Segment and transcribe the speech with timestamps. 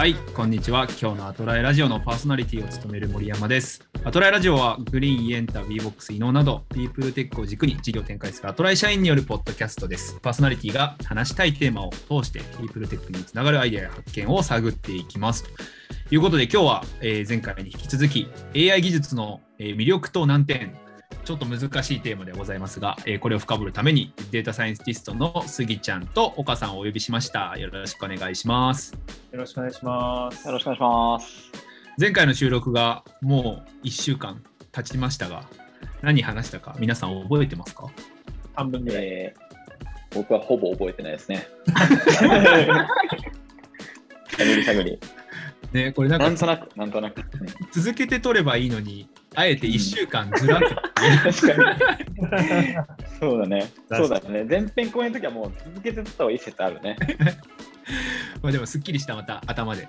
[0.00, 0.86] はい、こんにちは。
[0.98, 3.86] 今日のアトライラジオのパーソナリティを務める森山です。
[4.02, 10.18] アトライラジオはグリーン、イエンタ、VBOX、イノなど、ピープルテックを軸に事業展開するアトライ社員によるポッドキャストです。
[10.22, 15.44] パーソナリティが話したいテーマを通して、ピープルテックにつながるアイデアや発見を探っていきます。
[15.44, 20.78] ということで、今日は、えー前回に引き続き、AI 技術の、え魅力と難点、
[21.24, 27.56] ちょっと難しいテーマでございますが、えーこれを深掘るためにデータサイエンティストの杉ちゃんと岡さんをお呼びしました。
[27.58, 28.92] よろしくお願いします。
[29.32, 30.46] よろしくお願いします。
[30.46, 31.52] よろしくお願いします。
[31.98, 34.42] 前回の収録がもう1週間
[34.72, 35.44] 経ちましたが、
[36.02, 37.86] 何話したか皆さん覚えてますか？
[38.54, 39.04] 半分ぐらい。
[39.04, 41.46] えー、僕はほぼ覚えてないですね。
[44.36, 44.98] 探り探り。
[45.72, 47.18] ね、これなんかなんとなく、なんとなく。
[47.18, 47.24] うん
[47.72, 51.74] 続けて撮ればいいのに、あえて1週間ずらすっていう確か
[52.62, 52.74] に。
[53.20, 53.72] そうだね。
[53.88, 54.44] そうだね。
[54.44, 56.96] 前編後編の時はもう続けてた方がいい説あるね。
[58.42, 59.88] まあでもすっきりしたまた頭で、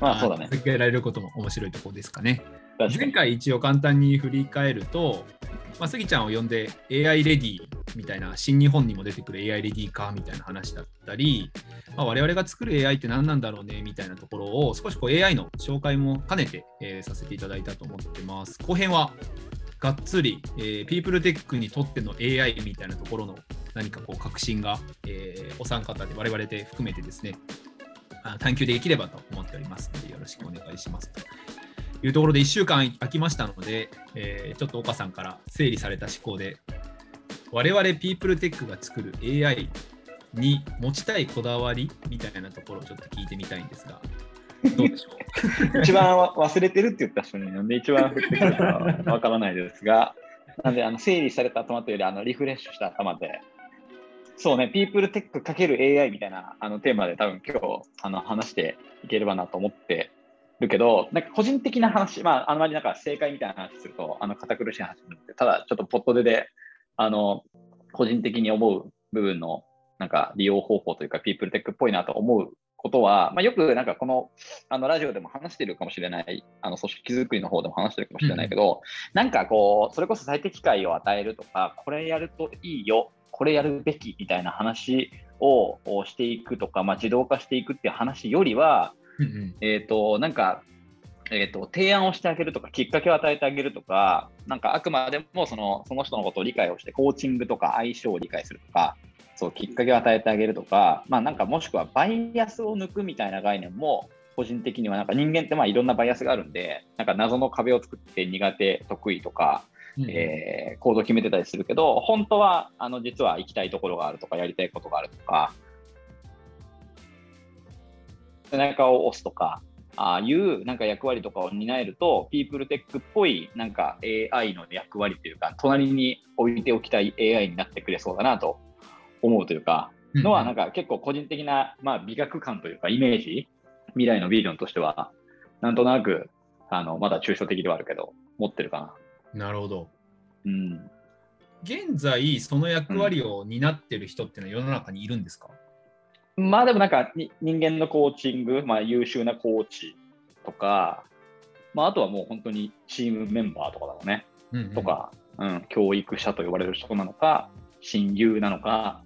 [0.00, 0.48] まあそうだね。
[0.50, 2.42] 続けられることも面白いところですかね。
[2.78, 3.12] 前。
[3.12, 5.24] 回一応簡単に振り返ると、
[5.78, 7.58] まあ、スギちゃんを呼んで AI レディ
[7.94, 11.50] みたいな新日本にも出てくる AI レディかみたいな話だったり、
[11.96, 18.58] まあ、我々が作る AI って何なんだろうねみたいなところを少しこう AI の紹介も兼ねて、えーさせていただいたと思ってます。
[18.66, 19.12] 後編は
[19.78, 23.36] がっつり、えー、ピープルテックにとっての AI みたいなところの
[23.74, 27.36] 何かこう革新が、えーお三方で我々で含めてですね
[28.38, 31.10] 探求できればと思っておりますのでよろしくお願いします
[32.06, 36.56] いうところで1週間空きましたので、えーちょっと岡さんから整理された思考で
[37.50, 39.68] 我々ピープルテックが作る AI
[40.34, 44.00] に持ちたいこだわりみたいなところをちょっと聞いてみたいんですが
[44.76, 45.10] どうでしょ
[45.74, 45.80] う？
[45.82, 48.64] 一番忘れてるって言った人になんで一番振ってくるか
[49.06, 50.14] わからないですが、
[50.62, 53.40] なんであの整理された頭というよりあのリフレッシュした頭で、
[54.36, 60.10] そうね、ピープルテック ×AI みたいなあのテーマで多分今日あの話していければなと思って
[60.60, 66.48] るけど、なんか個人的な話、まあ、あんまりなんか正解みたいな話すると、あの堅苦しい話になって、ただちょっとポットでで、
[66.96, 67.42] あの、
[67.92, 69.64] 個人的に思う部分の
[69.98, 74.30] なんか利用方法というか、ピープルテックっぽいなと思うことは、まあ、よくなんかこの
[74.68, 78.80] あのラジオでも話してるかもしれない、あの組織づくりの方でも話してるかもしれないけど、
[79.12, 89.54] なんかこう、それこそ最適解を与えるとか、これやるといいよ、これやるべきみたいな話ををしていくとか、まあ、自動化していくっていう話よりは、うんうん。
[89.60, 90.62] えっ、と、なんか、
[91.30, 98.96] えー、と提案をしてあげるとか、きっかけを与えてあげるとか、なんかあくまでもそのその人のことを理解をして、コーチングとか相性を理解するとか、
[99.34, 109.64] そうきっかけを与えてあげるとか、まあ、なんかもしくはバイアスを抜くみたいな概念も、個人的にはなんか人間ってまあいろんなバイアスがあるんで、なんか謎の壁を作って苦手、得意とか、
[109.98, 110.10] うんうん。
[110.10, 115.52] えー行動を決めてたりするけど、本当はあの実は行きたいところがあるとか、やりたいことがあるとか、
[118.56, 119.62] 背中を押すとか、
[119.96, 123.98] ああいうなんか役割とかを担えると、ピープルテックっぽいなんか
[124.32, 128.58] AI の役割というか、隣に置いておきたい AI になってくれそうだなと
[129.22, 133.48] 思うというか、のはなんか結構個人的な、まあ、美学感というかイメージ
[133.88, 135.10] 未来のビジョンとしては
[135.60, 136.30] なんとなく
[136.70, 138.94] あのまだ抽象的ではあるけど持ってるか
[139.34, 139.46] な。
[139.46, 139.88] なるほど。
[140.44, 140.90] うん、
[141.62, 145.48] 現在その役割を担ってる人っていうのは世の中にいるんですか、
[146.36, 149.96] まあでもなんかに人間のコーチング、まあ、優秀なコーチ
[150.44, 151.02] とか、
[151.72, 157.50] まあ、あとはもう本当にチームメンバーとかだろうね、うんうんとか、うん、教育者と呼ばれる人なのか
[157.80, 159.02] 親友なのか、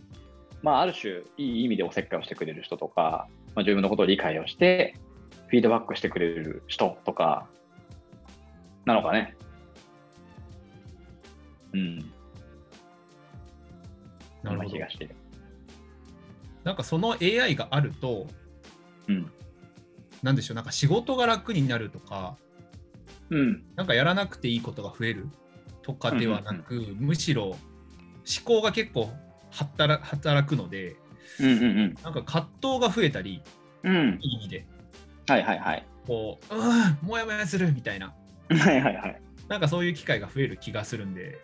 [0.62, 4.94] まあ、ある種いい意味でおせっかいをしてくれる人とか、まあ、自分のことを理解をして
[5.46, 7.46] フィードバックしてくれる人とか
[8.84, 9.36] なのかね。
[11.72, 12.08] うん、なる
[14.42, 15.14] ほどな気がしてる。
[16.64, 18.26] なんかその AI があると
[19.08, 19.30] うん。
[20.22, 22.36] なんでしょうなんか仕事が楽になるとか
[23.30, 23.64] うん。
[23.76, 25.28] なんかやらなくていいことが増える
[25.82, 27.56] とかではなく、むしろ思
[28.44, 29.10] 考が結構
[29.50, 30.96] 働働くので
[31.40, 33.42] うんうんなんか葛藤が増えたり
[33.82, 33.96] うん。
[33.96, 34.66] うんいい意味で。
[35.26, 35.86] はいはいはい。
[36.06, 38.14] こううんもやもやするみたいな。
[38.50, 39.22] はいはいはい。
[39.48, 41.38] なんかそういう機会が増える気がするんで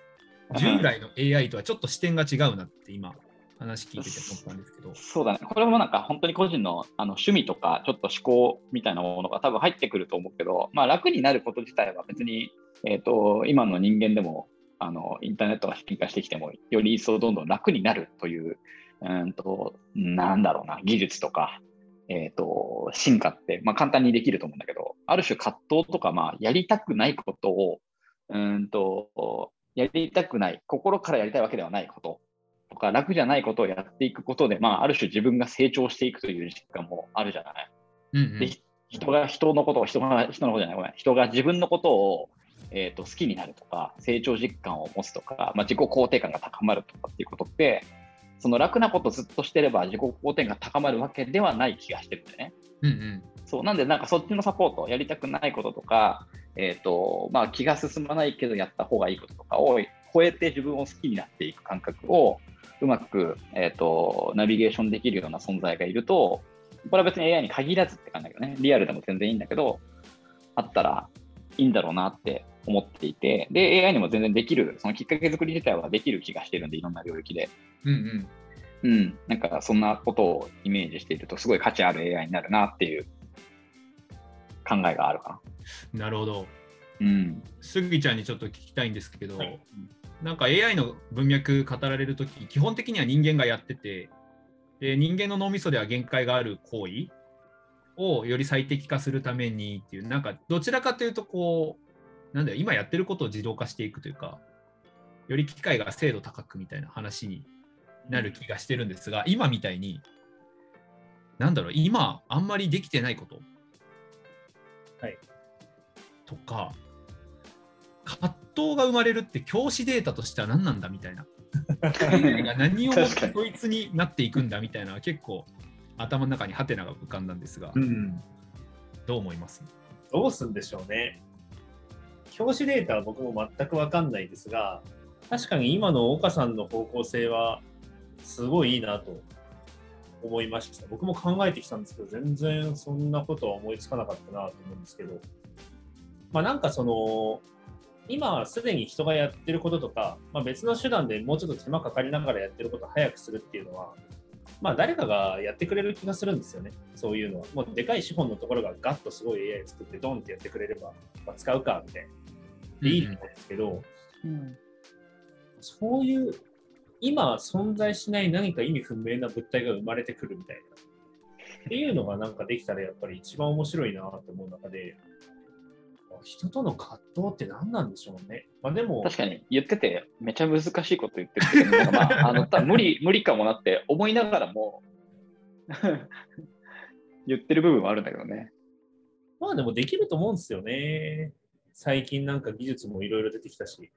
[0.50, 3.14] うん従来の AI とはちょっと視点が違うなって今
[3.58, 4.94] 話聞いてて思ったんですけど。
[4.94, 5.38] そうだね。
[5.42, 12.50] これもなんか本当に個人のあの趣味とかちょっと思考みたいなものが多分入ってくると思うけど、まあ楽になること自体は別に、
[12.84, 14.48] えっ、と、今の人間でも
[14.78, 18.58] あのインターネットが進化してきても、より一層どんどん楽になるという、
[19.00, 21.60] うんと、なんだろうな、技術とか、
[22.08, 27.78] えっ、と、進化って、まあ簡単にできると思うんだけど、ある種葛藤とか、まあやりたくないことを、
[28.28, 32.20] うんと、やりたくない、心からやりたいわけではないこと
[32.70, 37.70] とか、楽じゃないことをやっていくことで、まあ、ある種自分が成長していくという実感もあるじゃない。
[38.12, 38.50] うんうんで
[38.88, 42.28] 人が人のことを、人が人のことじゃない、ごめん、人が自分のことを、
[42.70, 47.84] えー、と好きになるとか、成長実感を持つとか、まあ、自己肯定感が高まるとかっていうことって、
[48.38, 52.52] その楽なことをずっとしてれば自己肯定感が高まるわけではない気がしてるんだよね。
[52.82, 53.22] うんうん。
[53.44, 59.78] そうなんで、なんかそっちのサポート、やりたくないこととか、えーとまあ、気が進まないけどやった方がいいこととかを
[60.12, 62.40] 超えて自分を好きになっていく感覚を
[62.80, 66.42] うまく、えー、とナビゲーションできるような存在がいると、
[66.90, 69.80] これは別に AI に限らずって感じだけどね、リアルでも全然いいんだけど、
[70.54, 71.08] あったら
[71.58, 77.48] いいんだろうなって思っていて、で、AI にも全然できる、そのきっかけ作り自体はできる気がしてるんで、いろんな領域で。
[77.84, 78.26] うんうん。
[78.82, 83.06] うん、なんかそんなことをイメージしていると、すごい価値ある AI になるなっていう
[84.68, 85.40] 考えがあるか
[85.92, 86.46] なるほど。
[87.00, 87.06] な。
[87.06, 87.42] うん。
[87.60, 89.60] すぎちゃんにちょっと聞きたいんですけど、はい
[90.22, 94.08] なんか AI の文脈語られるとき、基本的には人間がやってて、
[94.80, 97.08] で人間の脳みそでは限界がある行為
[97.96, 101.78] をより最適化するためにっていう、なんかどちらかというと、こ
[102.32, 104.38] う、なんだよ、今やってることを自動化していくというか、
[105.28, 107.44] より機械が精度高くみたいな話に
[108.08, 110.00] なる気がしてるんですが、今みたいに、
[111.38, 113.40] なんだろう、今あんまりできてないこと、
[115.00, 115.18] はい、
[116.24, 116.72] とか、
[118.04, 121.26] 葛藤が生まれるって教師データとしては何なんだみたいな。
[122.56, 125.44] 何をもってこいつになっていくんだみたいな結構
[125.96, 128.22] 頭の中にハテナが浮かんだんですが、うん。
[129.06, 129.62] どう思います？
[130.12, 131.22] どうすんでしょうね。
[132.30, 134.82] 教師データは僕も全く分かんないですが、
[135.30, 137.60] 確かに今の岡さんの方向性は
[138.22, 139.20] すごいいいなと
[140.22, 140.86] 思いました。
[140.88, 145.18] 僕も考えてきたんですけど、全然そんなことは思いつかなかったなと思うんですけど、
[146.32, 147.40] まあなんかその、
[148.08, 153.94] 今すでに人がやってることとか、まあ、別の手段でもうちょっと手間かかりながらやってることを早くするっていうのは、
[154.60, 157.46] まあ誰かがやってくれる気がするんですよね、そういうのは。
[157.54, 160.92] もうでかい資本のところがガッとすごい AI 作ってドンってやってくれれば、
[161.26, 162.08] まあ、使うかみたいな。
[162.80, 163.82] でいいと思うんですけど、
[165.60, 166.34] そういう
[167.00, 170.62] 今存在しない何か意味不明な物体が生まれてくるみたいな。
[170.62, 174.96] っていうのがなんかできたらやっぱり一番面白いなと思う中で、
[176.22, 178.48] 人との葛藤って何なんでしょうね。
[178.62, 184.82] まあでも、確かに言ってて、めちゃ難しいこと言ってるけど、まあ、あの多分無理無理かもなって思いながらも
[187.26, 188.52] 言ってる部分はあるんだけどね。
[189.40, 191.32] まあでもできると思うんですよね。
[191.72, 193.92] 最近なんか技術もいろいろ出てきたし。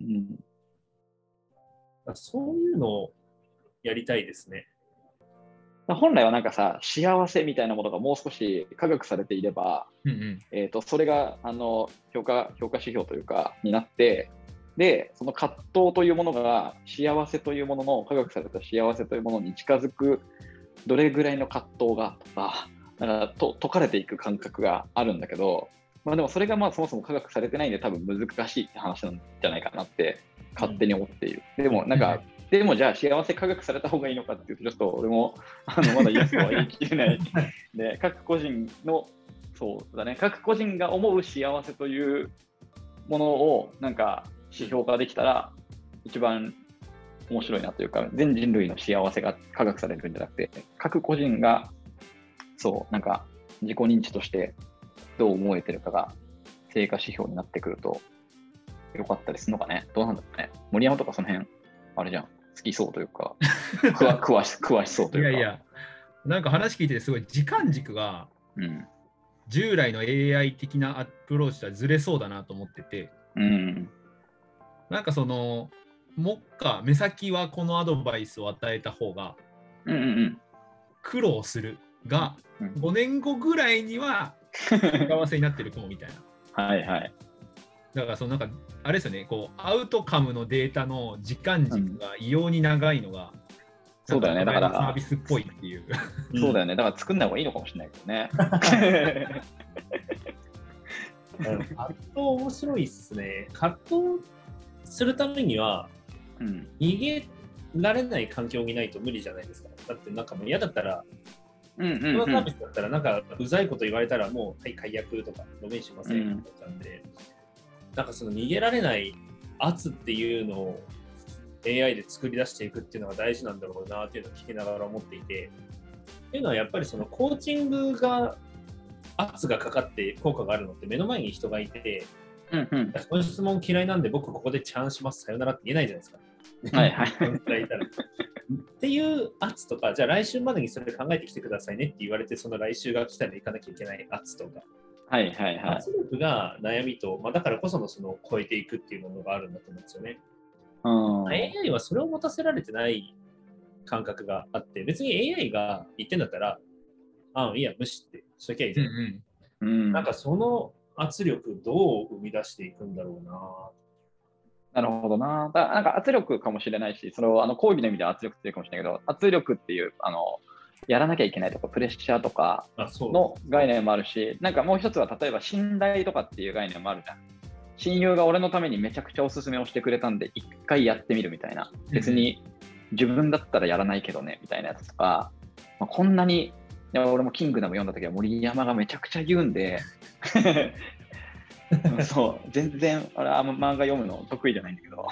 [0.00, 0.38] うん、
[2.14, 3.12] そういうのを
[3.82, 4.68] やりたいですね。
[5.94, 14.30] 本来はなんかさ、幸せみたいなものがもう少し科学されていれば、うんうんえー、とそれがあの評価評価指標というかになって
[14.76, 20.20] でその葛藤というものが幸せというものの科学された幸せというものに近づく
[20.86, 22.68] どれぐらいの葛藤がとか
[22.98, 25.68] かと解かれていく感覚があるんだけど、
[26.04, 30.20] まあ、でもそれがまあそもそも科学されてないんで多分難しいって話なんじゃないかなって
[30.54, 31.42] 勝手に思っている。
[31.56, 35.34] でもなんか、でもじゃあ幸せ科学された方がいいのかっていうとちょっと俺も
[35.66, 37.18] あのまだイエスとは言い切れない
[37.74, 39.06] で各個人の
[39.58, 40.16] そうだね。
[40.18, 42.30] 各個人が思う幸せという
[43.08, 45.50] ものをなんか指標化できたら
[46.04, 46.54] 一番
[47.28, 51.70] 面白いなというか全人類の幸せが科学されるんじゃなくて各個人が
[52.56, 53.26] そうなんか
[53.60, 54.54] 自己認知として
[55.18, 56.12] どう思えてるかが
[56.72, 58.00] 成果指標になってくると
[58.94, 59.86] よかったりするのかね。
[59.94, 60.50] どうなんだろうね。
[60.70, 61.46] 森山とかその辺
[61.96, 62.28] あれじゃん。
[62.58, 63.34] 好きそうというか
[63.82, 65.30] 詳 詳し詳しそうというか。
[65.30, 65.60] いやいや、
[66.24, 68.86] なんか話聞いててすごい時間軸がうん。
[69.48, 73.88] 従来の AI 的なアプローチとはずれそうだなと思ってて、うん。
[74.90, 75.70] なんかその、
[76.16, 79.36] 目下、目先はこのアドバイスを与えた方が
[79.86, 80.40] うんうんうん。
[81.02, 82.72] 苦労するが、うん。
[82.74, 86.64] 5年後ぐらいには 幸せになってるかもみたいな。
[86.64, 87.12] はいはい
[87.98, 93.32] だからそのなんか、あれですよね、こう、アウトカムのデータの時間軸が異様に長いのが、
[94.04, 95.84] そうだよねだからサービスっぽいっていう。
[96.34, 96.76] そうだよね。
[96.76, 98.30] だから作んない方がいいのかもしれないけどね。
[101.40, 103.48] うん葛藤面白いっすね。
[103.52, 103.96] 葛藤
[104.84, 105.88] するためには
[106.40, 106.66] うん。
[106.80, 107.28] 逃げ
[107.76, 109.68] られない環境にないと無理じゃないですか。
[109.88, 111.04] だってなんかもう嫌だったら、
[111.76, 117.02] うんうんこのうんサービスだったらなんかうざいこと言われたらもう、はい、解約とか、ドメインしませんってなっちゃうんで、
[117.94, 119.14] なんかその逃げられない
[119.58, 120.80] 圧っていうのを
[121.66, 125.50] AI で作り出していくっていうのが大事なんだろうなっていうのを聞きながら思っていて、
[126.28, 128.36] っていうのはやっぱりそのコーチングが
[129.16, 132.06] 圧がかかって効果があるのって目の前に人がいて、
[132.52, 132.92] うんうん。
[132.92, 136.12] この質問嫌いなんで僕ここでチャンします、さよならって言えないじゃないです
[136.72, 136.78] か。
[136.78, 137.08] はいはい。
[137.08, 137.40] っ
[138.80, 144.62] ていう圧とか、じゃあ来週までにそれ考えてきてくださいねって言われて、その来週が来たら行かなきゃいけない圧とか、
[145.10, 145.76] はいはいはい。
[145.76, 150.18] 圧力が悩みと、まあ、だからこそのその超えていくっていうものがあるんだと思うんですよね。
[150.84, 151.28] うん。
[151.28, 153.14] AI はそれを持たせられてない
[153.86, 156.58] 感覚があって、別に AI が言ってんだったら、
[157.34, 158.86] あいいや、無視ってしときゃいいじゃん。
[158.86, 159.22] うん
[159.60, 164.82] うん、なんかその圧力どう生み出していくんだろうな。
[164.82, 165.50] なるほどな。
[165.54, 170.40] だなんか圧力かもしれないし、それをあの講義の意味では圧力っていうかもしれないけど、圧力っていう、あの、
[170.86, 177.18] やらなきゃいけないとか、プレッシャーとかの概念もあるし、なんかもう一つは例えば信頼とかっていう概念もあるじゃん。
[177.76, 181.70] 親友が俺のためにめちゃくちゃおすすめをしてくれたんで、一回やってみるみたいな。
[181.90, 182.42] 別に
[182.92, 185.30] 自分だったらやらないけどね、みたいなやつとか、
[185.78, 186.52] まあ、こんなに、
[186.92, 189.80] 俺もキングダム読んだ時は森山がめちゃくちゃ言うんで、
[192.02, 195.06] そう、全然、あれ、あんま漫画読むの得意じゃないんだけど、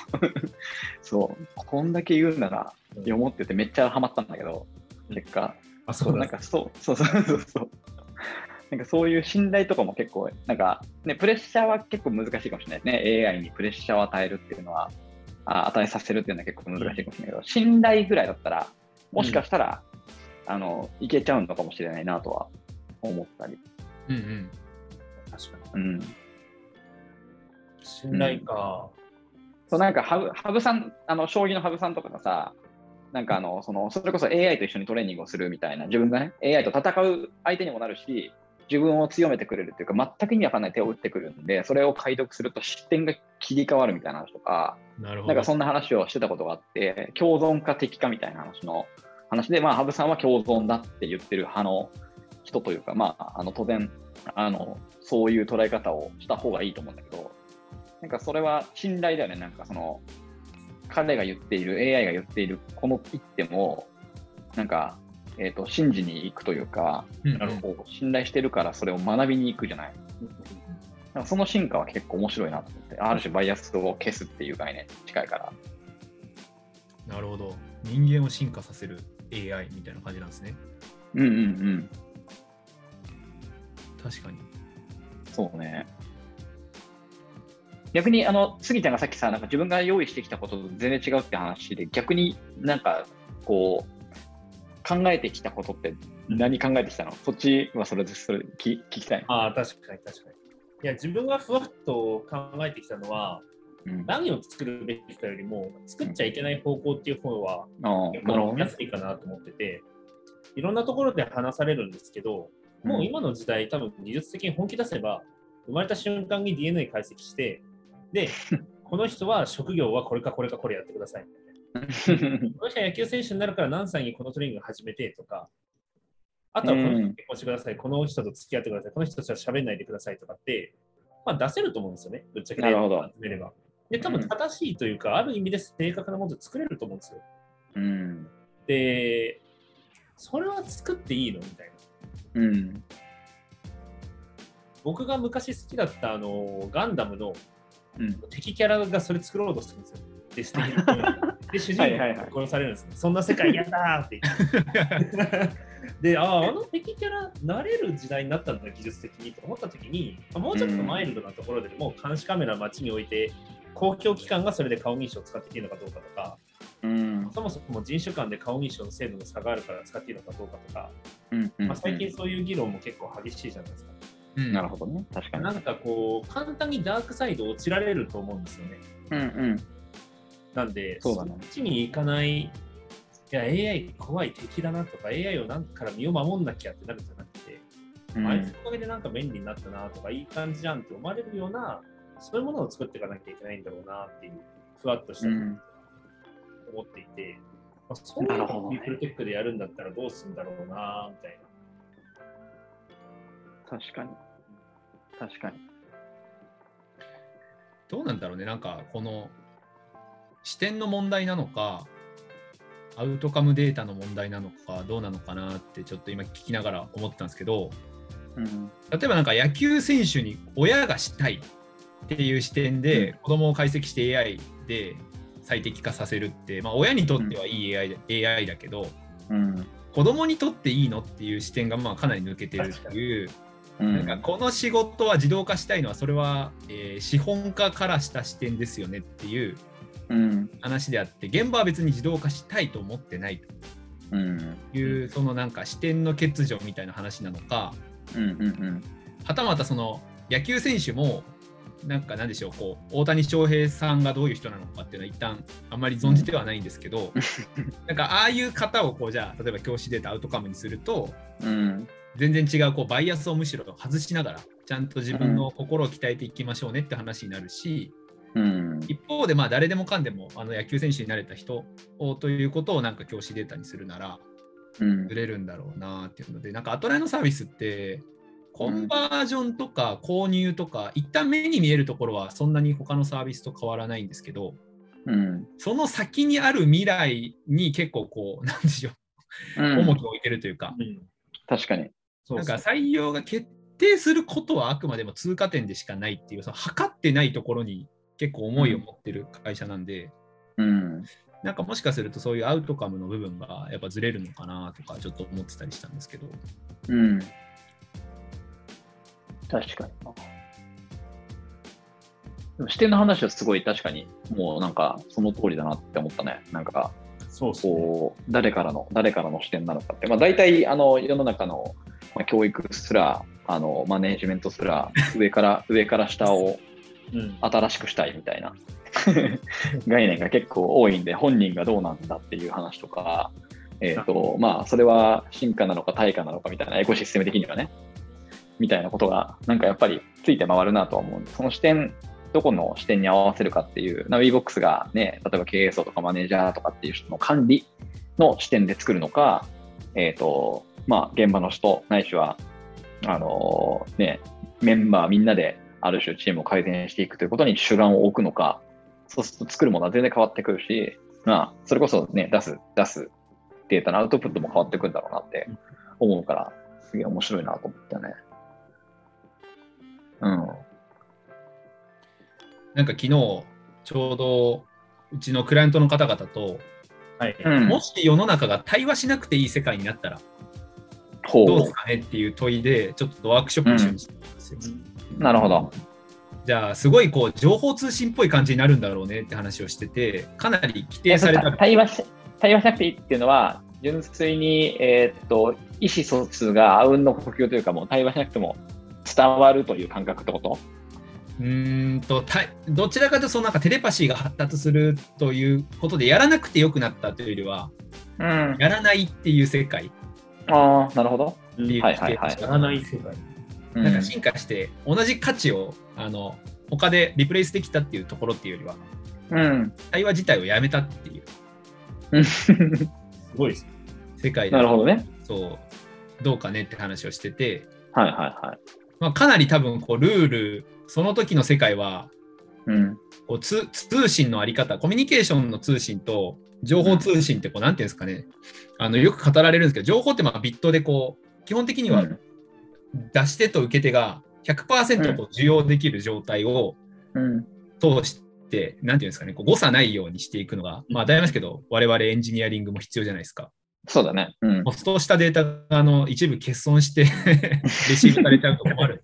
[1.03, 4.67] そう、こんだけ言うなら読もうって言ってめっちゃハマったんだけど、
[5.11, 5.55] 結果、
[5.87, 7.71] あ、そ、そうなんかそう、そうそうそうそう。
[8.71, 13.27] なんかそういう信頼とかも結構、なんかね、プレッシャーは結構難しいかもしれないですね。
[13.29, 14.91] AI にプレッシャーを与えるっていうのは、
[15.45, 18.67] あ与えさせるっていうのは結構難しいかもしれないけど、信頼ぐらいだったら、
[19.13, 19.83] もしかしたら、
[20.47, 22.49] あの、いけちゃうのかもしれないなとは
[23.03, 23.59] 思ったり。
[24.09, 24.51] うんうん
[25.31, 25.85] 確かに。
[25.85, 26.01] うん。
[27.83, 28.89] 信頼か。
[29.69, 32.53] そうなんか羽生、羽生さん、あの、将棋の羽生さんとかがさ、
[33.13, 38.33] なんかあの、その、それこそ AI と一緒にトレーニングをするみたいな、自分がね、AI と戦う相手にもなるし、
[38.71, 48.87] 自分を強めてくれるっていうか、全く意味わかんない手を打ってくるんで、それを解読すると視点が切り替わるみたいな話とか、なんかそんな話をしてたことがあって、共存か敵かみたいな話の
[49.31, 51.91] 話で、まあ、羽生さんは共存だって言ってる派の
[52.43, 53.91] 人というか、まあ、あの当然
[54.35, 57.31] あの、そういう捉え方をした方がいいと思うんだけど、
[58.03, 60.01] なんかそれは信頼だよね、なんかその、
[60.88, 63.87] 彼が言っている、AI が言っている、この一手も、
[64.55, 64.99] なんか、
[65.38, 67.38] えー、と信じに行くというか、うん
[67.87, 69.93] 信頼してるからそれを学びに行くじゃない。
[71.12, 75.52] なんかその進化は結構面白いなと思って、ある種バイアスを消すっていう概念に近いから。
[77.07, 77.55] なるほど。
[77.85, 78.99] 人間を進化させる
[79.33, 80.55] AI みたいな感じなんですね。
[81.14, 81.90] うんうんうん。
[84.02, 84.38] 確かに。
[85.33, 85.87] そうね。
[87.97, 93.07] 逆に、あの、杉ちゃんがさっきさ、なんか自分が用意してきたことと全然違うって話で、逆になんか、
[93.47, 95.95] こう、考えてきたことって
[96.29, 97.12] 何考えてきたの？
[97.12, 99.25] そっちはそれで、それ聞聞きたい。
[99.29, 100.37] ああ、確かに確かに。
[100.85, 103.41] いや、自分がふわっと考えてきたのは、
[103.87, 109.83] うん、何を作るべきかよりも、作っちゃいけない方向っていう方は、ああ結構いかなと思ってて、
[110.55, 112.50] いろんなところで話されるんですけど、
[112.85, 115.23] もう今の時代、多分技術的に本気出せば、
[115.65, 117.62] 生まれた瞬間に DNA 解析して、
[118.13, 118.29] で、
[118.85, 121.27] この人は職業はこれかこれかこれやってください。
[121.75, 121.81] こ
[122.65, 125.49] の人は野球選手になるから何歳にこのトレーニング始めてとか、
[126.53, 130.75] あとはこの人と結婚してください、この人と付き合ってください、この人とは喋んないでくださいとかって、
[131.27, 133.53] まあ、出せると思うんですよね、ぶっちゃけなるほど集めれば。
[133.91, 137.23] で、多分正しいというか、ある意味で正確なものを作れると思うんですよ。
[137.75, 138.29] うん。
[138.67, 139.41] で、
[140.17, 141.71] それは作っていいのみたい
[142.35, 142.41] な。
[142.41, 142.85] うん。
[144.83, 147.35] 僕が昔好きだったあのガンダムの
[147.99, 148.15] うん。
[148.31, 149.99] 敵キャラがそれ作ろうとするんですよ。
[150.35, 152.93] で、 素敵なで、主人公が殺されるんですね。
[152.95, 155.67] そんな世界嫌だーって言って。
[156.00, 163.33] で、ああ、あの敵キャラ、慣れる時代になったんだ、技術的にと思ったときに、あもうちょっとマイルドなところでも、監視カメラ街に置いて、
[163.75, 166.38] 公共機関がそれで顔認証を使っていいのかどうかとか、
[166.83, 167.31] うん。
[167.33, 170.91] そもそも人種間で顔認証の精度の差があるから使っていいのかどうかとか、
[171.31, 171.53] うん。
[171.59, 173.93] うんまあ、最近そういう議論も結構激しいじゃないですか。
[174.37, 175.05] うんなるほどね。
[175.12, 175.45] 確かに。
[175.45, 178.78] なんかこう、簡単にダークサイド落ちられると思うんですよね。
[179.11, 179.25] うんう
[179.55, 179.57] ん。
[180.55, 182.50] なんで、そうだねっちに行かない、い
[183.31, 187.61] や、AI 怖い敵だなとか、AI をなんから身を守んなきゃってなるんじゃなくて、
[188.16, 191.83] うんあいつのおかげでなんか便利になったなとか、いい感じじゃんって思われるような、
[192.19, 194.33] そういうものを作っていかなきゃいけないんだろうなっていう、
[194.83, 195.61] ふわっとしたうん
[196.73, 197.38] 思っていて、
[197.88, 201.38] まあ、そういうのをなるほどねリフルテックでやるんだったらどうするんだろうなみたい
[203.71, 203.78] な。
[203.78, 204.11] 確かに。
[205.19, 205.59] 確かに。
[207.89, 209.31] どうなんだろうね、なんかこの
[210.43, 211.87] 視点の問題なのか、
[212.97, 217.71] アウトカムデータの問題なのか、どうなのかなってちょっと今聞きながら思ってたんですけど、
[218.37, 218.71] うん。
[218.91, 221.41] 例えばなんか野球選手に親がしたい
[222.05, 224.97] っていう視点で子供を解析して AI で
[225.43, 227.97] 最適化させるって、まあ、親にとってはいい AI だ,、
[228.37, 228.89] AI だけど、
[229.31, 229.67] うん。
[229.93, 233.31] 子供にとっていいのっていう視点がまあかなり抜けてるっていう、
[233.78, 239.56] うんなんかこの仕事は自動化したいのはそれは、えー資本家からした視点ですよねっていう
[240.09, 240.50] うん。
[240.61, 243.42] 話であって、現場は別に自動化したいと思ってない
[244.12, 244.38] うん。
[244.73, 247.75] という、そのなんか視点の欠如みたいな話なのか、
[248.14, 248.23] うん。
[248.23, 248.83] うん。
[249.25, 251.25] はたまたその野球選手も、
[251.85, 257.12] なんかなんでしょう、こう大谷翔平さんがどういう人なのかっていうのは一旦あんまり存じてはないんですけど、
[257.87, 261.88] なんかああいう方をこうじゃあ例えば教師データアウトカムにするとうん。
[262.16, 267.92] 全然違うこうバイアスをむしろ外しながらちゃんと自分の心を鍛えていきましょうねって話になるし、
[268.35, 268.80] うん。
[268.88, 271.66] 一方でまあ誰でもかんでもあの野球選手になれた人
[271.99, 274.18] をということをなんか教師データにするなら
[274.80, 275.14] うんず。
[275.14, 278.02] れるんだろうなっていうのでなんかアトライのサービスって
[278.57, 284.55] コンバージョンとか購入とか、一旦目に見えるところはそんなに他のサービスと変わらないんですけど
[285.07, 285.47] うん。
[285.59, 288.91] その先にある未来に結構こう なんでしょ
[289.59, 291.03] う重きを置いてるというか、うん
[291.49, 291.91] 確かに。
[292.25, 293.47] そうなんか採用が決
[293.79, 297.87] 定することはあくまでも通過点でしかないっていう、その測ってないところに
[298.17, 300.11] 結構思いを持ってる会社なんで、
[300.57, 301.05] うん。
[301.45, 306.27] なんかもしかするとそういうアウトカムの部分がやっぱずれるのかなとかちょっと思ってたりしたんですけど、
[306.89, 307.21] うん。
[309.49, 310.12] 確かにな。
[312.57, 316.43] でも視点の話はすごい確かに、もうなんかその通りだなって思ったね。
[316.53, 316.93] なんか、
[317.29, 317.75] そうそう。
[317.75, 320.07] こう、誰からの、誰からの視点なのかって。
[320.07, 321.75] まあ大体、あの、世の中の、
[322.15, 326.59] まあ、教育すら、あの、マネージメントすら、上から、 上から下を
[327.12, 327.38] うん。
[327.41, 328.53] 新しくしたいみたいな
[329.87, 333.31] 概念が結構多いんで、本人がどうなんだっていう話とか、
[333.81, 337.71] えっ、と、まあ、それは進化なのか対価なのかみたいな、エコシステム的にはね、
[338.59, 341.95] みたいなことが、なんかやっぱりついて回るなとは思うんで、その視点、
[342.33, 347.67] どこの視点に合わせるかっていう、ナビボックスがね、例えば経営層とかマネージャーとかっていう人の管理
[348.19, 349.47] の視点で作るのか、
[349.95, 352.37] えっ、と、まあ、現場の人、ないしは、
[353.07, 354.21] あのね、
[354.63, 358.61] メンバーみんなである種チームを改善していくということに主眼を置くのか、
[359.09, 363.11] そうすると作るものは全然変わってくるし、まあ、それこそね、出す、出す
[363.69, 365.49] データのアウトプットも変わってくるんだろうなって
[365.99, 366.52] 思うから、
[366.91, 368.15] すげえ面白いなと思ったね。
[370.21, 370.47] うん。
[372.75, 374.65] なんか昨日ちょうど
[375.13, 376.59] うちのクライアントの方々と、
[377.19, 377.37] はい。
[377.45, 380.21] うんもし世の中が対話しなくていい世界になったら
[381.26, 384.61] ほどうですかねっていう問いでちょっとワークショップしてたんですよ。
[385.19, 385.23] う。
[385.23, 385.71] なるほど。
[386.45, 392.05] じゃあすごいこう情報通信っぽい感じになるんだろうねって話をしててかなり規定された対話し
[392.39, 398.57] 対話しなくていいっていうのは、純粋に、えーっと、意思疎通があうんの呼吸というか、もう対話しなくても
[399.14, 400.58] 伝わるという感覚ってこと？
[401.38, 407.71] うーんとたどちらかというとそのなんかテレパシーが発達するということでやらなくてよくなったというよりは
[408.19, 408.56] うん。
[408.58, 409.90] やらないっていう世界っ
[410.49, 411.36] ああ、なるほど。
[411.56, 413.14] ていうはいはいはいやらない世界。
[413.75, 416.36] うんなんか進化して同じ価値をあの
[416.71, 418.76] 他でリプレイスできたっていうところっていうよりは
[419.30, 419.73] うん。
[419.90, 421.23] 対話自体をやめたってい
[422.19, 422.54] うす
[423.36, 423.71] ごいですね。
[424.16, 425.06] 世界でなるほどね。
[425.25, 425.58] そ
[426.21, 428.58] うどうかねって話をしてて、はいはいはい。
[429.00, 432.09] まあ、かなり多分こうルールその時の世界は
[432.67, 432.97] うん。
[433.26, 438.26] こう通通信のあり方コミュニケーションの通信と情報通信ってこうなんていうんですかね
[438.78, 442.19] あのよく語られるんですけど情報ってまあビットでこう基本的にはうん
[443.13, 446.76] 出し手と受け手が100%こう受容できる状態を
[447.15, 447.47] うん。
[447.78, 453.50] 通して、なんていうんですかねこう誤差ないようにしていくのが、まあ当たり前ですけど我々エンジニアリングも必要じゃないですか。
[453.89, 454.35] そうだね。
[454.41, 454.65] うん。
[454.65, 459.03] ポストしたデータがあの一部欠損して レシーブされちゃうと困る。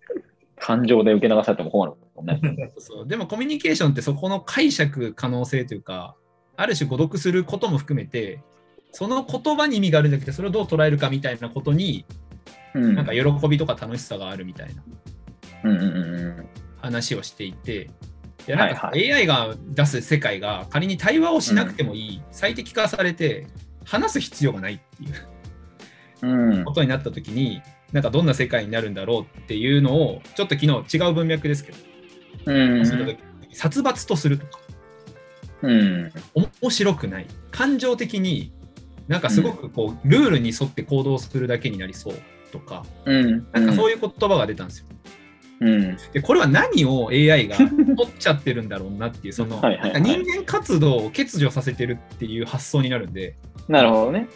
[0.62, 2.40] 感情で受け流されても困るもんね。
[2.78, 6.14] そうでもコミュニケーションってそこの解釈可能性というか、
[6.56, 8.40] ある種誤読することも含めて、
[8.92, 12.04] その言葉に意味があるんだけど、それをどう捉えるかみたいなことに、
[12.74, 12.94] うん。
[12.94, 14.70] なんか喜びとか楽しさがあるみたい
[15.64, 16.44] な
[16.80, 17.90] 話をしていて、
[18.46, 23.46] いやなんかはい AI が出す世界が仮に対話をしなくてもいい、最適化されて、
[23.84, 31.78] 話す必要がないっていうことになった時に、なんかどんな世界になるんだろうっていうのを、ちょっと昨日違う文脈ですけど、
[32.46, 32.82] うん
[33.54, 34.60] 殺伐とするとか。
[35.62, 36.12] うん。
[36.34, 38.52] 面白くない感情的に
[39.08, 42.14] なんかすごくこうルールに沿って行動するだけになりそう
[42.50, 43.46] とかうん。
[43.52, 44.86] なんかそういう言葉が出たんですよ。
[45.60, 45.96] うん。
[46.12, 53.36] でこれは何を AI が取っちゃってるんだろうなっていうその人間活動を欠如させてるっていう発想になるんで
[53.68, 54.28] なるほどね。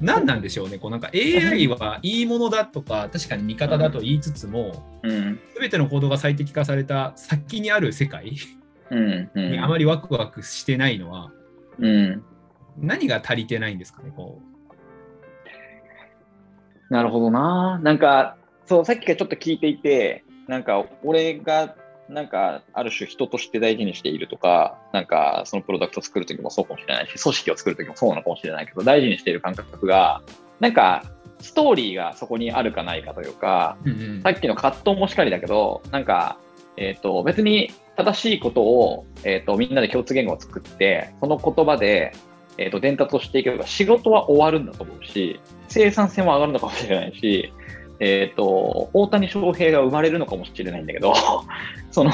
[0.00, 5.38] 何なんでしょうねこうなんか AI はいいものだとか確かに味方だと言いつつもうん。
[5.58, 8.36] 全ての行動が最適化された先にある世界
[8.90, 9.30] うん。
[9.34, 9.52] うん。
[9.52, 11.30] にあまりワクワクしてないのは
[11.78, 12.24] うん。
[12.76, 14.40] 何が足りてないんですかねこ
[16.90, 17.80] なるほどな。
[17.82, 21.74] なんか、そう、さっきからちょっと聞いていて、なんか、俺が
[22.08, 30.22] なんか、ある種人として大事にしているとか、なんか、そのプロダクトを作るときもそうかもしれないし、組織を作るときもそうなのかもしれないけど、大事にしている感覚が、
[30.60, 31.04] なんか、
[31.40, 34.22] ストーリーがそこにあるかないかというか、うんうん。
[34.22, 36.38] さっきの葛藤もしかりだけど、なんか、
[36.76, 42.12] えっ、と、別に正しいことを、えっ、と、みんなで共通言語を作って、その言葉で、
[42.58, 47.52] えっ、と、伝達をしていけば仕事は終わるんだと思うし、生産性も上がるのかもしれないし、
[48.04, 51.14] えっ、と、大谷翔平が生まれるのかもしれないんだけど、
[51.90, 52.10] その、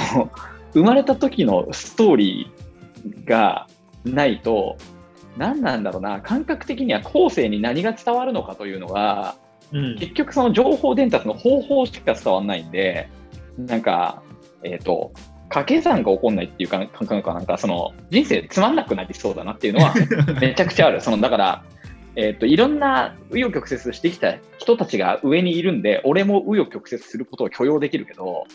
[0.73, 3.67] 生まれた時のストーリーが
[4.05, 4.77] ないと、
[5.37, 9.35] 何なんだろうな、感覚的には後世に何が伝わるのかというのが、
[9.73, 13.09] うん結局その情報伝達の方法しか伝わらないんで、
[13.57, 14.23] なんか、
[14.63, 15.13] えっ、と、
[15.49, 19.95] 掛け算が起こんないっていうか感覚がなんか、その人生つまんなくなりそうだなっていうのは
[20.41, 21.01] めちゃくちゃある。
[21.01, 21.65] そのだから、
[22.17, 28.47] えっ、と、いろんな紆余曲折してきた人たちが上にいるんで、俺も紆余曲折することを許容できるけど、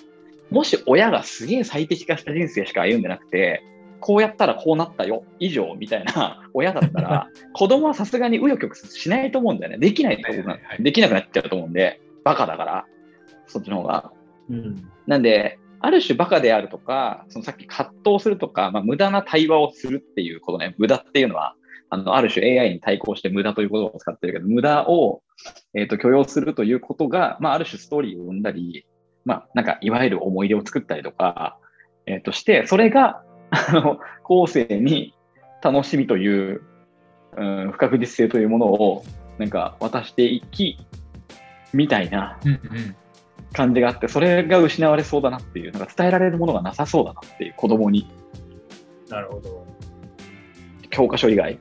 [0.52, 3.64] もし親がすげえ最適化した人生しか歩んでなくて、
[4.00, 9.78] こうやったらこうなったよ、以上みたいな 親だったら、子供はさすがに紆余曲折しないと思うんだよね。
[9.78, 10.84] できないと思うはいはいはい。
[10.84, 12.86] できなくなっちゃうと思うんで、バカだから、
[13.48, 14.12] そっちの方が。
[14.50, 14.92] うん。
[15.08, 21.56] なんで、ある種バカであるとか、そのさっき葛藤するとか、まあ、無駄な対話をするっていうことね、無駄っていうのは、
[21.90, 25.22] あのある種 AI に対抗して無駄ということを使ってるけど、無駄を、
[25.74, 28.86] えー、と許容するということが、まあ、ある種ストーリーを生んだり、
[29.24, 31.58] まあ、なんかいわゆる思い出を作ったりとか、
[32.06, 35.14] えー、として、それがあの後世に
[35.64, 36.62] 楽しみという、
[37.38, 39.04] うん、不確実性というものを
[39.38, 40.78] なんか渡していき、
[41.74, 42.40] みたいな
[43.54, 48.10] 感じがあって、それが失われそうだなっていう、なんか伝えられるものがなさそうだなっていう、子供に、
[49.10, 49.65] なるほど。
[50.96, 51.60] 教科書以外。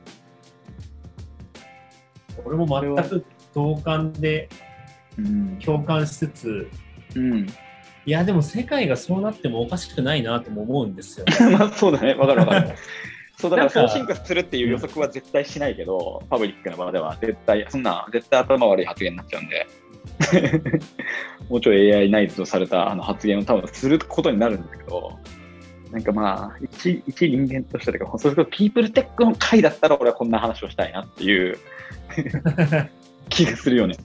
[2.45, 4.47] 俺も全く同感で
[5.17, 5.59] うん。
[5.63, 6.69] 共感しつつ、
[7.15, 7.47] うん、
[8.05, 11.25] いや、でも世界がそうなってもおかしくないなとも思うんですよ。
[11.51, 12.69] まあそうだね、わかるわかる。
[13.37, 19.67] そうだからそう進化するっていう予測は絶対しないけど、パブリックな場では絶対、そんな絶対頭悪い発言になっちゃうんで、
[21.49, 25.19] もうちょい AI 内図とされたあの発言を多分することになるんだけど、
[25.95, 31.57] なんかまあ、一一人間としてとか、それこそピープルテックの回だったら俺はこんな話をしたいなっていう
[33.29, 33.95] 気がするよね。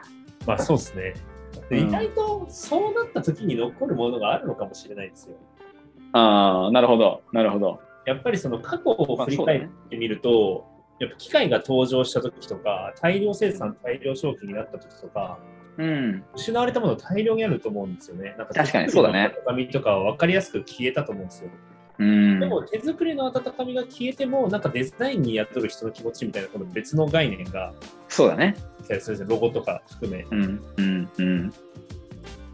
[0.46, 1.14] まあそうですね。
[1.70, 5.36] 意外とそうなった時に残るものがあるのかもしれないですよ。
[6.12, 7.80] ああ、なるほど、なるほど。
[8.04, 10.66] やっぱりその過去を振り返ってみると、
[10.98, 15.38] やっぱ機械が登場した時とか、大量生産、大量消費になった時とか、
[15.78, 16.24] うん。
[16.34, 18.34] 失われたもの大量にあると思うんですよね。
[18.36, 19.30] なんか確かにそうだね。
[19.30, 21.50] 手作りの温かみとかは分かりやすく消えたと思うんですよ。
[21.98, 22.46] うんで。
[22.46, 27.72] も手作りの温かみが消えても、なんかデザインに雇う人の気持ちみたいなこの別の概念が
[28.08, 28.56] そうだね。
[29.26, 30.26] ロゴとか含め。
[30.30, 31.52] うん、うん、うん。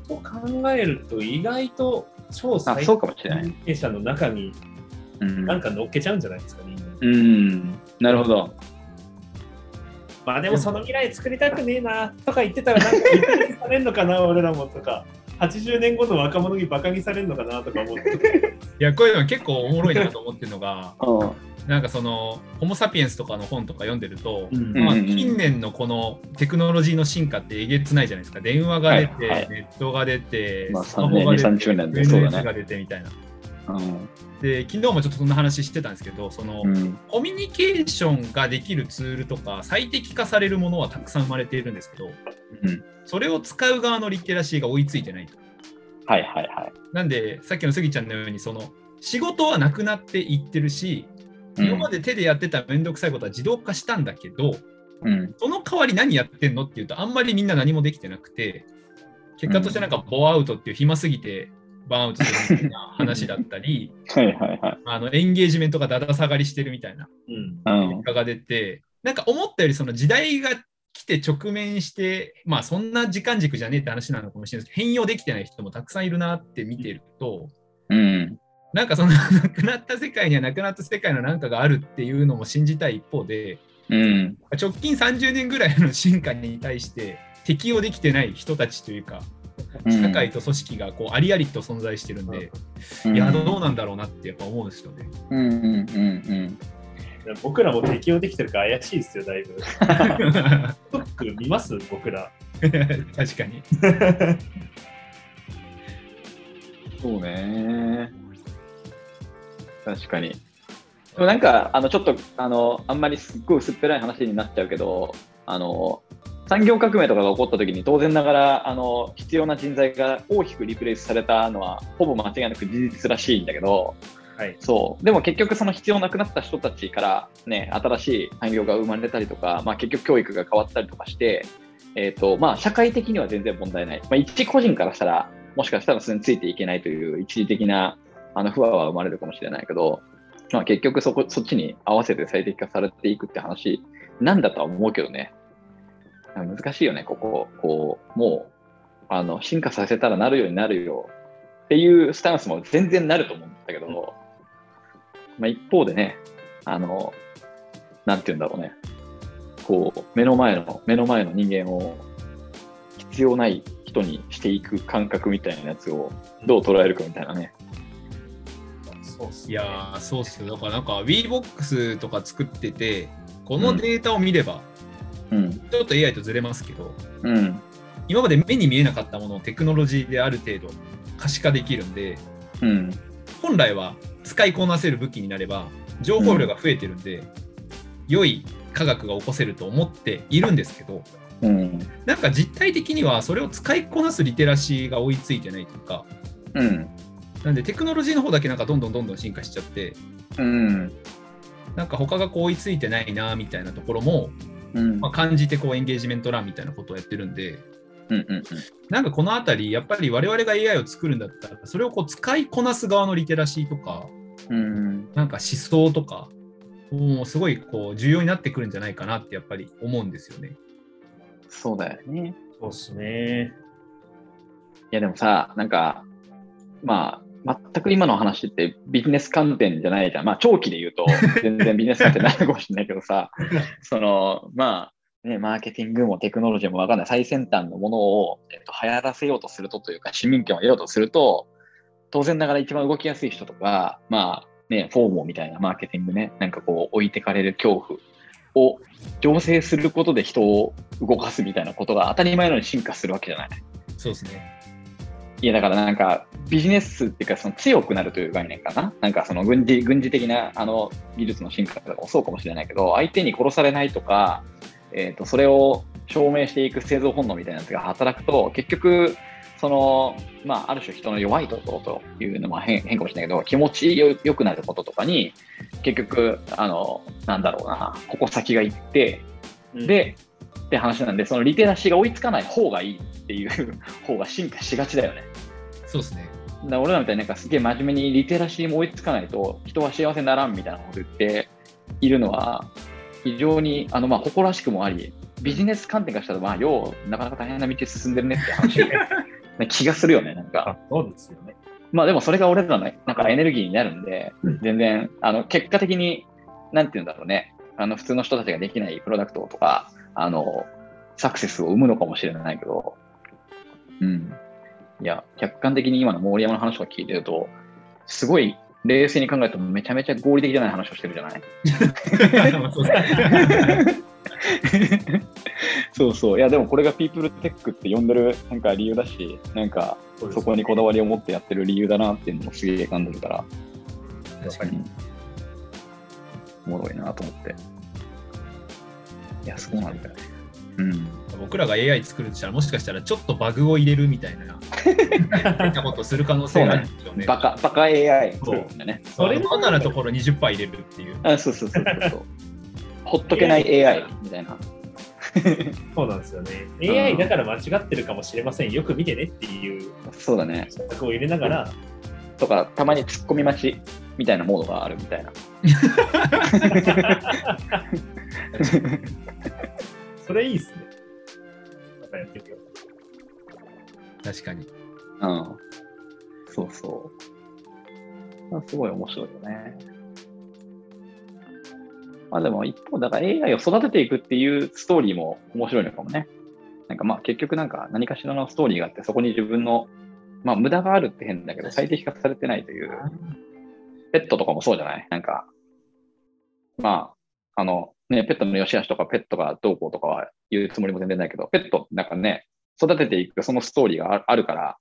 [0.07, 3.51] と考えると、意外と超あ、最そうかもしれない。
[3.65, 4.53] 経営者の中に
[5.21, 6.77] うんなんか乗っけちゃうんじゃないですかね。
[7.01, 8.55] うん、なるほど。
[10.27, 12.99] まあでもその未来作りたくねえなとか言ってたらなんか
[13.49, 15.05] 言されんのかな俺らもとか。
[15.41, 21.31] 80年後の若者にバカにされるのかなとか思っていやこういうの結構おもろいなと思ってるのがうん。
[21.67, 24.73] なんかそのホモ・サピエンスとかの本とか読んでると、うん。
[24.75, 28.41] まあ、うんうん近年のこのテクノロジーの進化ってえげつないじゃないですか。
[28.41, 32.45] 電話が出て、はいはいネットが出て、まあスマホが出て、3年2 30年でそうだね。
[32.45, 33.09] が出てみたいな。
[33.09, 33.34] うん
[34.41, 36.99] で昨日もちょっとそんな話してたんですけどその、うん。
[37.09, 42.11] コミュニケーションができるツールとか最適化されるものはたくさん生まれているんですけど、
[42.63, 42.85] うん。
[43.05, 45.37] それを使う側のリテラシーが追いついてないと。
[46.07, 46.73] はいはいはい。
[46.93, 51.07] なんでさっきのスギちゃんのようにその仕事はなくなっていってるし、
[51.57, 54.57] 今まで手でやってためんどくさいことは自動化したんだけど、
[55.03, 55.35] うん。
[55.39, 58.67] その代わり何やってんのっていうと、あんまりみんな何もできてなくて、
[59.37, 61.51] 結果としてなんかボーアウトっていう暇すぎて
[61.89, 64.79] バーンアウトするみたいな話だったり、 はいはいはい。
[64.87, 70.51] あのエンゲージメントがだだ下がりしてるみたいな結果が出て、なんか思ったよりその時代が
[70.93, 74.75] 来て直面して、まあそんな時間軸じゃねえって話なのかもしれないです。
[74.75, 77.51] けど、変容できてない人もたくさんいるなって見てると、
[77.91, 78.39] うん。
[78.73, 83.59] なんかその なくなった世界にはなくなった世界の何かがあるっていうのも信じたい一方で、
[83.91, 84.37] うん。
[84.61, 89.44] 直近30年ぐらいの進化に対して適応できてない人たちというか、うん
[89.91, 92.51] 社会と組織がこうありありと存在してるんで、
[93.07, 95.09] うんいや、どうなんだろうなってやっぱ思うんですよね。
[95.31, 96.59] うんうんうん
[97.43, 99.55] 僕らも適応できてるか怪しいですよだいぶ
[100.93, 101.75] トック見ます？
[101.91, 103.63] 僕ら 確かに。
[107.01, 108.11] そうね。
[109.85, 110.31] 確かに。
[110.31, 110.37] で
[111.19, 115.15] もなんか、あの、ちょっと、あの、あんまりすっごい薄っぺらい話になっちゃうけど、
[115.47, 116.03] あの、
[116.47, 123.95] 産業革命とかが起こった時に当然ながらあの必要な人材が大きくリプレイスされたのはほぼ間違いなく事実らしいんだけど
[124.37, 124.57] はい。
[124.59, 125.05] そう。
[125.05, 131.47] でも結局その必要なくなった人たちから、ね、新しい産業が生まれたりとか、まあ、結局教育が変わったりとかして、
[131.95, 137.97] えーとまあ、社会的には全然問題ない、まあ、一個人からしたらもしかしたらそれについていけないという一時的な
[138.35, 140.03] あの不和は生まれるかもしれないけど、
[140.53, 143.81] まあ、結局そこそっちに合わせて最適化されていくって話
[144.21, 145.33] なんだとは思うけどね
[146.35, 147.49] 難しいよねここ。
[147.61, 148.53] こうもう
[149.09, 151.09] あの進化させたらなるようになるよ
[151.65, 153.89] っていうスタンスも全然なると思うんだけど、
[155.39, 156.17] まあ、一方でね
[156.65, 157.13] あの
[158.07, 158.73] なんて言うんだろうね。
[159.67, 161.97] こう目の前の目の前の人間を
[162.99, 166.13] 必要ない人にしていく感覚みたいなやつを
[166.47, 167.53] どう捉えるかみたいなね。
[169.03, 169.53] そうっすね。
[169.53, 170.43] いやー、そうっす。
[170.43, 170.55] よ。
[170.55, 173.09] だからなんか WeBox とか作ってて、
[173.45, 174.74] このデータを見れば、うん
[175.31, 177.61] ちょっと AI とずれますけど、うん。
[178.09, 180.69] 今まで目に見えなかったものをテクノロジーである程度
[181.17, 182.19] 可視化できるんで、
[182.61, 182.91] うん。
[183.43, 185.69] 本来は使いこなせる武器になれば、
[186.03, 187.23] 情報量が増えてるんで、
[188.09, 191.03] 良い科学が起こせると思っているんですけど、
[191.43, 191.79] うん。
[192.07, 196.05] なんか実態的にはそれを使いこなすリテラシーが追いついてないというか、
[196.55, 196.89] うん。
[197.45, 199.95] なんでテクノロジーの方だけなんかどんどんどんどん進化しちゃって、
[200.39, 200.93] うん。
[201.77, 204.31] なんか他がこう追いついてないなみたいなところも、
[204.75, 205.01] うん。
[205.01, 207.59] まあ、感じてこうエンゲージメントランみたいなことをやってるんで、
[208.11, 208.43] うんうん
[208.91, 214.07] なんかこのあたり、やっぱり我々が AI を作るんだったら、それをこう使いこなす側のリテラシーとか、
[214.51, 215.11] うん。
[215.15, 216.29] なんか思想とか、
[216.91, 220.57] もうすごいこう重要になってくるんじゃないかなってやっぱり思うんですよね。
[221.49, 222.35] そうだよね。
[222.61, 223.53] そうっすね。
[224.93, 226.05] いやでもさ、なんか、
[226.83, 230.25] まあ、全く今の話ってビジネス観点じゃないじゃん。
[230.25, 231.07] まあ、長期で言うと、
[231.43, 233.31] 全然ビジネス観点ないかもしれないけどさ、
[233.83, 234.91] その、ま
[235.25, 241.47] あ、ね、マーケティングもテクノロジーもわかんない最先端のものを、えっと、流行らせようとするとというか、市民権を得ようとすると、
[242.11, 248.01] 当然ながら一番動きやすい人とか、まあ、ね、フォーモみたいなマーケティングね、なんかこう置いてかれる恐怖
[248.55, 248.79] を
[249.21, 253.49] 醸成することで人を動かすみたいなことが当たり前のように進化するわけじゃない。
[253.99, 254.54] そうですね。
[255.41, 258.93] いやだからなんかビジネスっていうかその強くなるという概念かな？
[259.01, 264.43] なんかその軍事軍事的なあの技術の進化とかもそうかもしれないけど、相手に殺されないとか、
[264.93, 269.17] えー、とそれを証明していく生存本能みたいなやつが働くと、結局、
[269.59, 275.33] そのまあ、ある種人の弱いところというのも変変かもしれないけど、気持ちよ良くなることとかに、
[275.83, 279.23] 結局、あのなんだろうな、ここ先が行って、
[279.75, 280.17] うん、で、
[280.75, 285.23] って話なんで、そのリテラシーが追いつかない方がいいっていう 方が進化しがちだよね。
[285.87, 286.29] そうですね。
[286.69, 291.49] だ俺らみたいになんかすげえ真面目にリテラシーも追いつかないと人は幸せにならんみたいなこと言って
[292.01, 292.65] いるのは
[293.23, 298.81] 非常にあのまあ誇らしくもありビジネス観点からしたらまあようなかなか大変な道進んでるねって話
[299.59, 301.55] な気がするよねなんかあそうですよね。
[301.93, 304.33] まあでもそれが俺らのなんかエネルギーになるんで
[304.63, 306.25] 全然あの結果的に
[306.73, 310.65] なんて言うんだろうねあの普通の人たちができないプロダクトとかあの
[311.17, 312.95] サクセスを生むのかもしれないけど
[314.01, 314.33] うん
[315.01, 317.49] いや、客観的に今の森山の話を聞いてると、
[318.07, 321.43] すごい冷静に考えるとめちゃめちゃ合理的じゃない話をしてるじゃない？
[325.93, 326.39] そうそう。
[326.39, 329.97] いや、でもこれがピープルテックって呼んでるなんか理由だし、なんか
[330.33, 333.45] そこにこだわりを持ってやってる理由だなっていうのもすげえ感じるから、
[334.45, 334.77] 確かに。
[334.79, 334.85] うん
[336.67, 337.55] おもろいなと思って。
[339.45, 340.23] いや、そうなんだよね。
[340.79, 341.09] うん。
[341.41, 347.27] 僕らが AI 作るとしたら、もしかしたらちょっとバグを入れるみたいな、変なことする可能性があるんでしょうね。
[347.27, 349.03] バカ、バカ AI そうんだね。
[349.05, 351.17] それバカなところ20%入れるっていう。
[351.23, 352.23] あ、そうそうそうそう。
[353.05, 354.57] ほっとけない AI みたいな。
[355.95, 356.51] そうなんですよね。
[356.81, 358.71] うん AI だから間違ってるかもしれません。
[358.71, 360.69] よく見てねっていうそうだね。
[360.71, 361.73] 策を入れながら、
[362.39, 363.81] とか、たまに突っ込み待ち
[364.19, 365.33] みたいなモードがあるみたいな。
[370.27, 370.87] それいいっすね。
[372.01, 372.61] またやってみよう。
[374.25, 374.67] 確かに。
[375.21, 375.57] うん。
[376.49, 377.11] そうそ
[378.53, 378.57] う。
[378.57, 379.77] あすごい面白いよね。
[382.31, 386.27] まあでも一方、だから AI を育てていくっていうストーリーも面白いのかもね。
[386.89, 389.89] なんかまあ結局なんか何かしらのストーリーがあって、そこに自分の、
[390.45, 392.91] まあ無駄があるって変だけど、最適化されてないという、
[394.13, 395.09] ペットとかもそうじゃない？
[395.11, 395.47] なんか、
[396.79, 397.13] ま
[397.57, 402.47] あ、あの、ね、ペットの良し悪しとかペットがどうこうとかは言うつもりも全然ないけど、ペットなんかね、
[402.81, 404.77] 育てていくそのストーリーがああるから、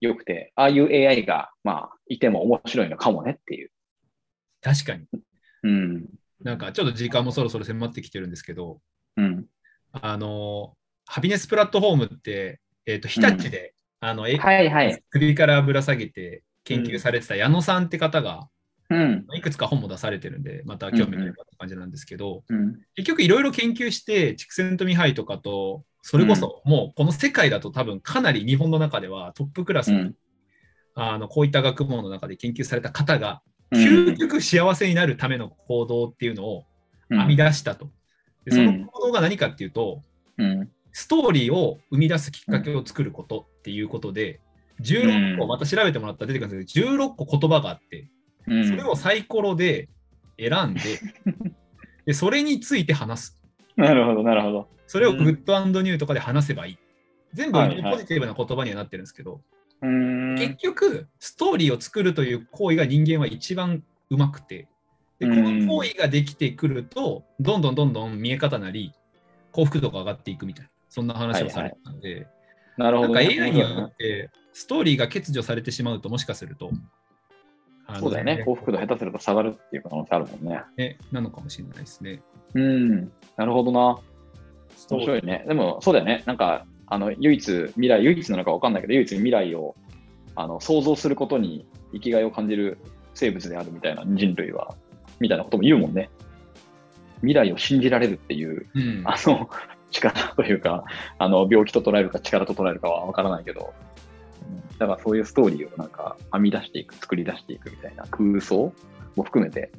[0.00, 3.70] よくて、ああいう AI が、まあ、いても面白いのかもねっていう。
[4.62, 5.06] 確かに。
[5.62, 6.06] うん。
[6.42, 8.80] なんかちょっと時間もそろそろ迫ってきてるんですけど、
[9.16, 9.46] うん。
[9.92, 10.74] あの、
[11.06, 15.02] ハピネスプラットフォームって、えっ、と、日立で、あの、えはいはい。
[15.10, 18.48] 首からぶら下げて研究されてた矢野さんって方が、
[18.88, 19.26] うん。
[19.34, 22.80] いくつか本も出されてるんで、また興味があればって感じなんですけど、うん。
[22.96, 30.16] 結局いろいろ研究して、畜生とミハイとかと、それこそもうこの世界だと多分かなり日本の中ではトップクラスに、うん。
[30.94, 36.64] あのこういった学問の中で研究された方が、うん究極幸せになるための行動っていうのを
[37.08, 37.88] 編み出したと。
[38.44, 40.02] でその行動が何かっていうと、
[40.38, 40.68] うん。
[40.92, 44.40] ストーリーを生み出すきっかけを作ることっていうことで、
[44.80, 48.08] 16個、うんまた調べてもらったら出てくるんですけど、16個言葉があって、
[48.46, 48.68] うん。
[48.68, 49.88] それをサイコロで
[50.38, 50.80] 選んで、
[52.06, 53.42] でそれについて話す。
[53.76, 54.68] なるほど、なるほど。
[54.86, 56.78] それをグッドニューとかで話せばいい。
[57.32, 59.40] 全部ポジティブな言葉にはなってるんですけど。
[59.80, 64.68] 結局、ストーリーを作るという行為が人間は一番うまくて、
[65.18, 68.92] でこうんの行為ができてくると、どんどんどんどん見え方なり、
[69.52, 72.30] 幸福度が上がっていくみたいな、そんな話をされてたので、なんか
[72.76, 73.20] なるほどね。
[73.40, 76.70] AI によってストーリーが欠如されてしまうと、もしかすると、
[77.98, 78.42] そうだよね。
[78.44, 80.62] 幸福度下手すると下がるっていう可能性あるもんね。
[80.76, 82.20] ね、なのかもしれないですね。
[82.54, 83.12] うん。
[83.36, 83.98] なるほどな。
[84.90, 85.44] 面白いね。
[85.46, 86.22] でも、そうだよね。
[86.26, 89.76] なんか、あの、唯一、未来、唯一なのか分かんないけど、唯一未来を
[90.36, 92.78] あの想像することに生きがいを感じる
[93.14, 94.74] 生物であるみたいな人類は、
[95.18, 96.10] みたいなことも言うもんね。
[97.18, 99.50] 未来を信じられるっていう、うん、あの、
[99.90, 100.84] 力というか、
[101.18, 103.90] あの、病気と捉えるか力と捉えるかは分からないけど、うん
[104.78, 108.72] だからそういうストーリーをなんか編み出していく、作り出していくみたいな空想
[109.14, 109.70] も含めて、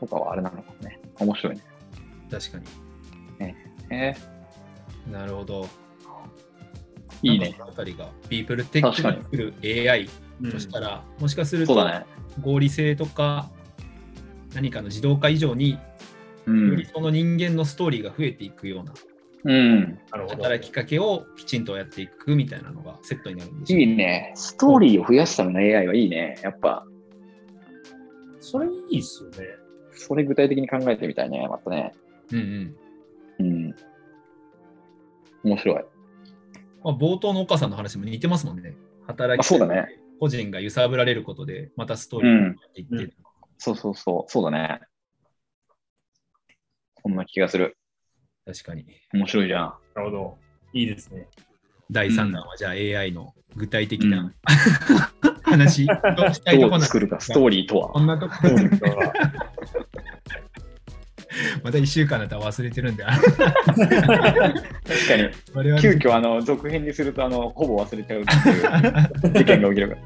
[0.00, 1.00] とかはあれなのかもね。
[1.20, 1.62] 面白いね。
[2.30, 2.64] 確かに。
[3.90, 4.14] え
[5.10, 5.62] なるほど。
[5.62, 5.68] ー
[7.22, 10.08] いいねあたりが、ピープルテックが作る AI
[10.42, 11.76] うんとしたら、もしかすると。
[12.40, 13.48] 合理性とか
[14.54, 15.93] 何かの自動化以上に、うん
[16.52, 16.84] より。
[16.86, 18.92] その人間のストーリーが増えていくような
[19.44, 19.98] うん。
[20.28, 24.32] 働きかけをきちんとやっていくみたいなのがセットになるんでしょういいね。
[24.34, 26.38] ストーリーを増やすための AI はいいね。
[26.42, 26.86] やっぱ、
[28.40, 29.36] それいいっすよね。
[29.92, 31.46] それ具体的に考えてみたいね。
[31.48, 31.92] またね。
[32.32, 32.74] うん
[33.40, 33.74] うんうん。
[35.44, 35.84] 面白い。
[36.82, 38.76] まあ、冒頭の岡さんの話も似てますもんね。
[39.06, 39.86] 働きあそうだね
[40.20, 43.12] 個人が揺さぶられることで、またストーリーがやっていって、うん
[43.56, 44.30] そうそうそう。
[44.30, 44.80] そうだね。
[47.04, 47.76] そんな気がする。
[48.46, 48.86] 確かに。
[49.12, 49.74] 面白いじゃん。
[49.94, 50.38] なるほど。
[50.72, 51.28] いいですね。
[51.90, 54.08] 第3弾はじゃあ AI の具体的う。
[54.16, 54.34] なん
[55.42, 55.86] 話を
[56.32, 57.90] したいところどなんですう作るか、ストーリーとは。
[57.90, 58.34] こんなとこ
[61.62, 63.86] また1週間だったら忘れてるんで、確か
[65.16, 65.28] に。
[65.52, 68.32] 我々急遽、あの、続編にすると、あの、ほぼ忘れちゃうって
[69.28, 69.96] いう事件が起きるか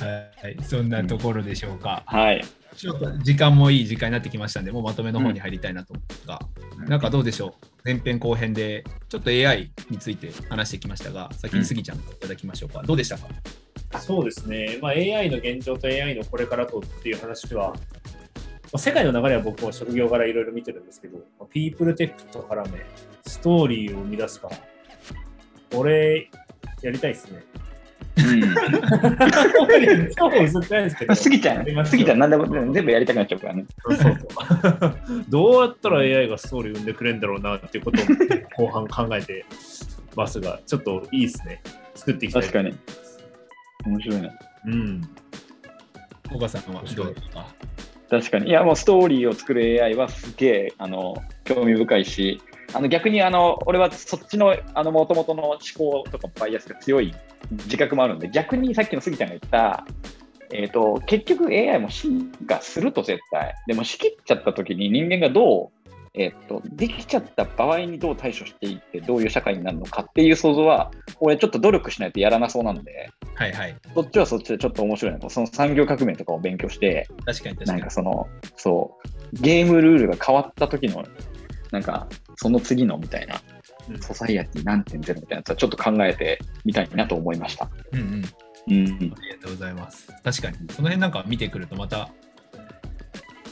[0.00, 0.06] ら。
[0.42, 2.02] はい、そんなところでしょうか。
[2.06, 2.42] はい。
[2.76, 6.08] ちょっと時間もいい時間になってきましたんで、もうまとめの方に入りたいなと思うん。
[6.08, 6.40] ですが、
[6.88, 7.66] なんかどうでしょう？
[7.84, 12.82] 前編後編でちょっと AI について話してきましたが、先にスギちゃんいただきましょうか。
[12.82, 13.28] どうでしたか？
[14.00, 17.76] そうですね、まあ、AI の現状と AI のこれからとっていう話は、ま
[18.72, 22.86] あ、世界の流れは僕も職業柄いろいろ見てるんですけど、まあピープルテックと絡め、
[23.26, 24.48] ストーリーを生み出すか、
[25.70, 26.30] これ、
[26.80, 27.44] やりたいですね。
[28.16, 30.10] うん。
[30.14, 33.64] 超薄くないですけど、スギちゃん、スギちゃん、なんでも全部やりたくなっちゃうからね。
[33.84, 34.96] そうそうそう
[35.28, 39.44] どうやったら AI がストーリー生んでくれるんだろうなっていうことを後半考えて
[40.16, 41.62] ますが、ちょっといいですね。
[41.94, 42.42] 作っていきたい。
[42.42, 42.76] 確かに。
[43.86, 44.30] 面白いね。
[44.66, 45.02] うん。
[46.34, 47.46] 岡さんはどうですか
[48.10, 48.50] 確かに。
[48.50, 52.42] いや、もうストーリーを作る AI はすげえ、あの、興味深いし、
[52.74, 57.14] あの逆にあの俺はそっちのあの元々の思考とかバイアスが強い
[57.50, 59.84] 自覚もあるんで、逆にさっきの杉ちゃんが言った、
[60.52, 63.54] えーと、結局 AI も進化すると絶対。
[63.66, 73.76] でも仕切っちゃった時に人間がどう、えーと、できちゃった場合にどう対処していって、どういう社会になるのかっていう想像は、俺ちょっと努力しないとやらなそうなので、はいはい。
[73.94, 75.30] そっちはそっちでちょっと面白いなと。
[75.30, 77.90] その産業革命とかを勉強して、確かに確かになんか。
[77.90, 78.98] その、そ
[79.32, 81.02] う、ゲームルールが変わった時の、
[81.72, 82.06] なんか、
[82.36, 83.40] その次のみたいな、
[83.88, 87.68] うんソサイアティ何点ゼロみたいなやつはちょっと考えてみたいなと思いました。
[87.90, 88.24] うんうん。
[88.68, 88.86] うん。
[88.86, 90.06] ありがとうございます。
[90.22, 92.10] 確かに、その辺なんか見てくるとまた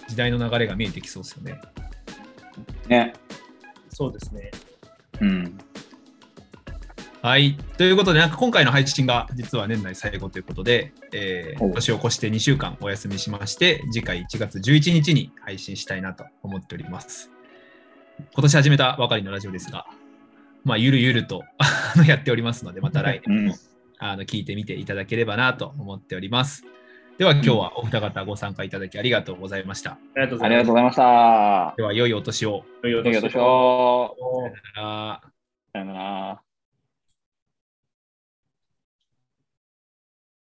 [0.07, 1.61] 時代の流れが見えてきそうですよね。
[2.87, 3.13] ね。
[3.89, 4.53] そうですね。
[5.21, 5.59] うん。
[7.23, 7.59] はい。
[7.77, 17.31] ということで、なんか今回の配信が実は年内最後ということで、えーお年を越して2週間お休みしまして、次回1月11日に配信したいなと思っております。
[18.33, 19.87] 今年始めたばかりのラジオですが、
[20.65, 21.43] まあ、ゆるゆると
[22.07, 23.55] やっておりますので、また来年も、
[23.99, 26.65] あの聞いてみていただければなと思っております。
[27.19, 29.93] では今日はお二方ご参加いただきありがとうございました。
[29.93, 31.75] ありがとうごあざいました。
[31.77, 32.65] では良いお年を。
[32.83, 34.17] 良いお年を。
[34.19, 34.49] を。
[34.49, 35.21] さよなら
[35.73, 36.50] さよなら。